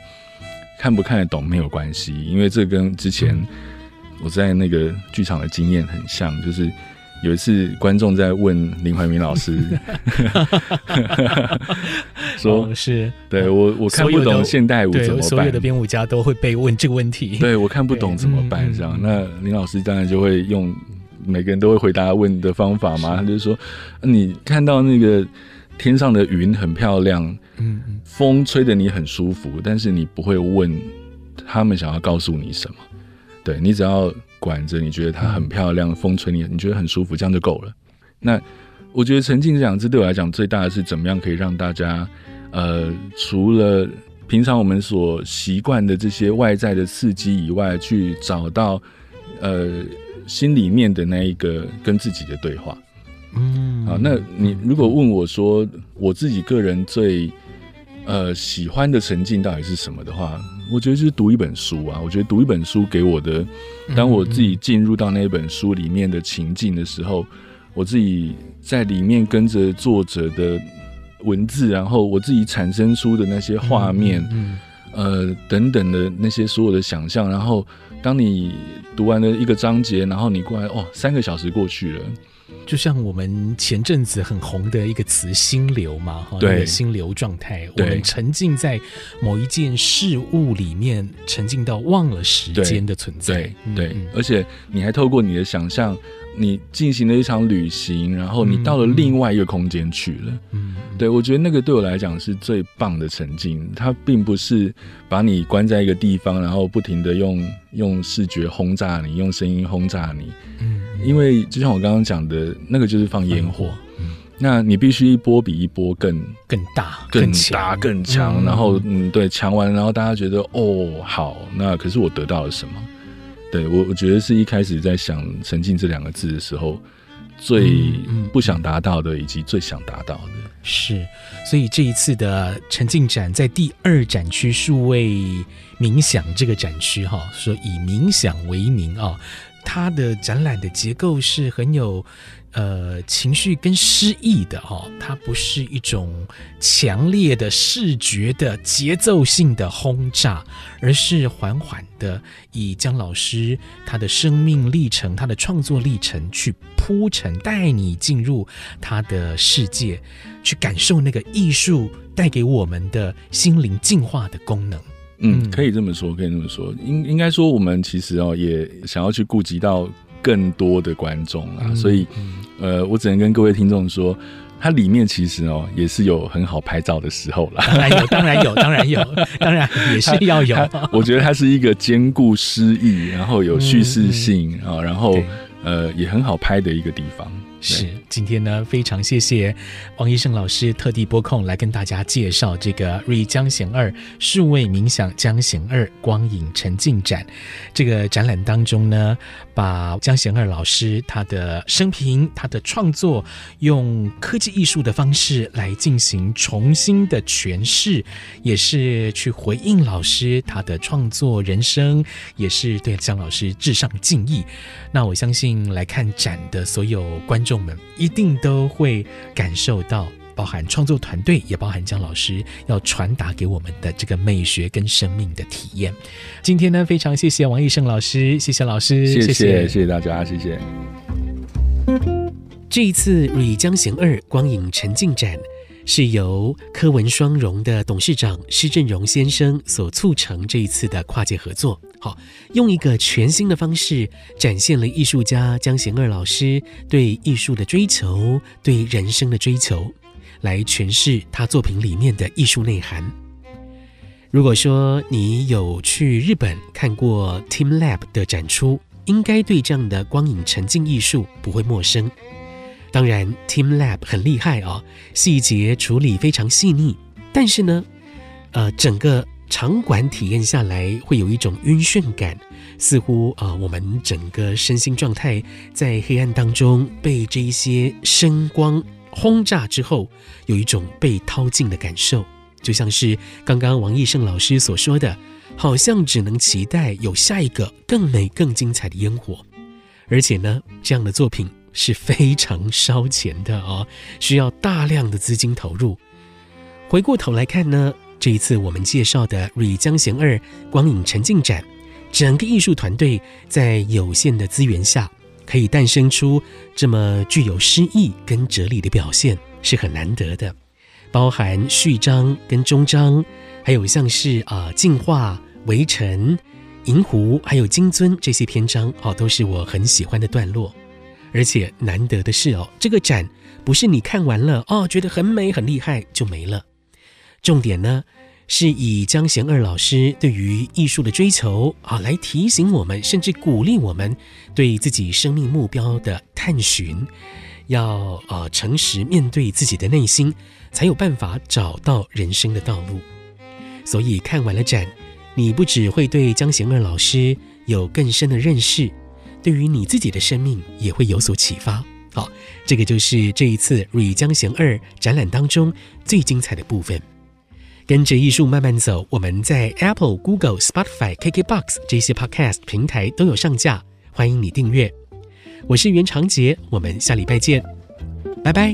[0.80, 3.40] 看不看得懂没有关系，因为这跟之前
[4.24, 6.72] 我在那个剧场的经验很像，就是。
[7.24, 9.60] 有一次，观众在问林怀民老师，
[12.38, 17.38] 说：“哦、是对我我看不懂现代舞怎么办？”所有的编舞家都会被问这个问题。
[17.38, 18.72] 对我看不懂怎么办？
[18.74, 20.76] 这样，那林老师当然就会用
[21.26, 23.58] 每个人都会回答问的方法嘛，他就是说，
[24.02, 25.26] 你看到那个
[25.78, 30.76] 天上的云很漂亮，嗯，风吹得你很舒服，但是你不会问
[31.48, 32.76] 他们想要告诉你什么，
[33.44, 34.12] 对，你只要
[34.42, 37.72] 管着，你觉得它很漂亮，风吹你，你觉得很舒服，这样就够了。
[38.20, 38.42] 那
[38.92, 42.06] 我觉得沉浸这两个字对我来讲最大的是怎么样可以让大家，
[42.50, 43.88] 呃，除了
[44.28, 48.82] 平常我们所习惯的这些外在的刺激以外，去找到
[49.40, 49.84] 呃
[50.26, 52.78] 心里面的那一个跟自己的对话。
[53.36, 57.32] 嗯，好，那你如果问我说我自己个人最
[58.06, 60.40] 呃喜欢的沉浸到底是什么的话，
[60.72, 62.00] 我觉得就是读一本书啊。
[62.04, 63.46] 我觉得读一本书给我的，
[63.96, 67.26] 当我自己进入到那本书里面的情境的时候，
[67.74, 70.60] 我自己在里面跟着作者的。
[71.24, 74.58] 文字，然后我自己产生出的那些画面，嗯
[74.94, 77.64] 嗯、呃，等等的那些所有的想象，然后
[78.02, 78.56] 当你
[78.96, 82.06] 读完了一个章节，然后你过来，哦，三个小时过去了，
[82.66, 88.80] 就像我们前阵子很红的一个词“心流”嘛，哈，对，心流状态，我们沉浸在
[89.22, 95.98] 某一件事物里面，沉浸到忘了时间的存在，对，对，对，而且你还透过你的想象。
[96.38, 100.40] 你进行了一场旅行，然后你到了另外一个空间去了。
[100.52, 103.70] 嗯，对，我觉得那个对我来讲是最棒的沉浸。
[103.76, 104.74] 它并不是
[105.10, 110.32] 把你关在一个地方，然后不停的用用视觉轰炸你，用声音轰炸你。
[110.60, 113.70] 嗯，因为就像我刚刚讲的，那个就是放烟火。
[114.00, 118.44] 嗯，那你必须一波比一波更更大、更大、更强。
[118.44, 122.74] 然后，嗯，对，强完，然后大家觉得哦，好，那可是我得到了什么？
[123.52, 126.82] 对我，我觉得是一开始在想“沉浸”这两个字的时候，
[127.38, 127.92] 最
[128.32, 130.34] 不想达到的，以及最想达到的。
[130.64, 131.06] 是，
[131.50, 135.10] 所以这一次的沉浸展在第二展区数位
[135.80, 139.20] 冥想这个展区，哈，说以冥想为名啊，
[139.66, 142.06] 它的展览的结构是很有。
[142.54, 146.28] 呃，情绪跟诗意的哈，它不是一种
[146.60, 150.44] 强烈的视觉的节奏性的轰炸，
[150.82, 152.22] 而是缓缓的
[152.52, 158.46] 以姜老师他的生命历程、他的创作历程去铺陈，带你进入
[158.82, 160.02] 他的世界，
[160.44, 164.78] 去感受那个艺术带给我们的心灵净化的功能。
[165.20, 166.76] 嗯，可以这么说，可以这么说。
[166.84, 169.90] 应应该说，我们其实哦，也想要去顾及到。
[170.22, 172.08] 更多的观众啊，嗯、所以，
[172.60, 174.18] 呃，我只能跟各位听众说，
[174.60, 177.66] 它里面其实哦，也是有很好拍照的时候啦。
[177.68, 180.56] 当然有，当然有，当然有，当然 也是要有。
[180.92, 185.18] 我觉得它是一个兼顾诗意，然后有叙事性啊，嗯、然后
[185.64, 187.32] 呃，也很好拍的一个地方。
[187.64, 189.56] 是，今天呢，非常谢谢
[189.98, 197.24] 王医生老师特地拨空来跟大家介绍这个《瑞江贤二数位冥想江贤二光影沉浸展》。
[197.72, 199.16] 这个展览当中呢，
[199.54, 203.24] 把江贤二老师他的生平、他的创作，
[203.60, 208.04] 用科技艺术的方式来进行重新的诠释，
[208.42, 212.04] 也是去回应老师他的创作人生，
[212.36, 214.44] 也是对江老师致上敬意。
[214.92, 217.51] 那我相信来看展的所有观众。
[217.52, 225.94] 众们一定都会感受到，包含创作团队，也包含姜老师要传达给我们的这个美学跟生命的体验。
[226.42, 230.58] 今天呢，非常谢谢王逸圣老师，谢谢老师，谢谢谢谢，谢谢大家，谢谢。
[232.70, 235.38] 这一次瑞江贤二光影沉浸展
[235.86, 241.78] 是由科文双融的董事长施振荣先生所促成这一次的跨界合作。
[242.04, 242.18] 好，
[242.54, 249.94] 用一个全新的方式展现了艺术家江贤二老师对艺术的追求，对人生的追求，
[250.42, 253.08] 来诠释他作品里面的艺术内涵。
[254.32, 262.10] 如果说你有去日本看过 teamLab 的展出，应该对这样的光影沉浸艺术不会陌生。
[262.92, 264.84] 当然，teamLab 很厉害啊，
[265.14, 266.98] 细节处理非常细腻，
[267.32, 267.86] 但是呢，
[268.54, 269.24] 呃，整个。
[269.52, 272.40] 场馆体验下来会有一种晕眩感，
[272.80, 275.44] 似乎啊，我们整个身心状态
[275.74, 278.82] 在黑暗当中被这一些声光
[279.12, 280.10] 轰炸之后，
[280.46, 282.26] 有一种被掏尽的感受，
[282.62, 285.16] 就像是刚刚王逸圣老师所说的，
[285.58, 289.46] 好像只能期待有下一个更美、更精彩的烟火。
[290.08, 293.86] 而且呢，这样的作品是非常烧钱的哦，
[294.22, 295.98] 需要大量的资金投入。
[296.88, 297.94] 回过头来看呢。
[298.22, 301.64] 这一次我们介绍的瑞江贤二光影沉浸展，
[302.12, 303.20] 整个艺术团队
[303.50, 305.10] 在有限的资源下，
[305.44, 306.40] 可以诞生出
[306.76, 310.56] 这么具有诗意跟哲理的表现，是很难得的。
[311.12, 313.26] 包含序章跟终章，
[313.64, 316.38] 还有像是啊进化、围城、
[316.86, 320.72] 银狐，还有金樽这些篇章，哦，都是我很喜欢的段落。
[321.34, 323.28] 而且难得的是哦，这个展
[323.66, 326.64] 不是你看完了哦，觉得很美很厉害就没了。
[327.42, 328.04] 重点呢，
[328.48, 334.16] 是以江贤二老师对于艺术的追求啊，来提醒我们，甚至鼓励我们
[334.54, 336.96] 对自己生命目标的探寻，
[337.66, 340.32] 要呃诚实面对自己的内心，
[340.72, 343.00] 才有办法找到人生的道路。
[343.84, 344.88] 所以看完了展，
[345.34, 347.36] 你不只会对江贤二老师
[347.66, 348.92] 有更深的认识。
[349.42, 351.84] 对于你自己的生命也会有所启发。
[352.14, 352.30] 好，
[352.68, 355.74] 这个就是这一次《瑞江贤二》展览当中
[356.06, 357.02] 最精彩的部分。
[357.92, 363.84] 跟着艺术慢慢走，我们在 Apple、Google、Spotify、KKBox 这些 Podcast 平台都有上架，
[364.14, 364.90] 欢迎你订阅。
[365.68, 367.62] 我是袁长杰，我们下礼拜见，
[368.42, 368.74] 拜拜。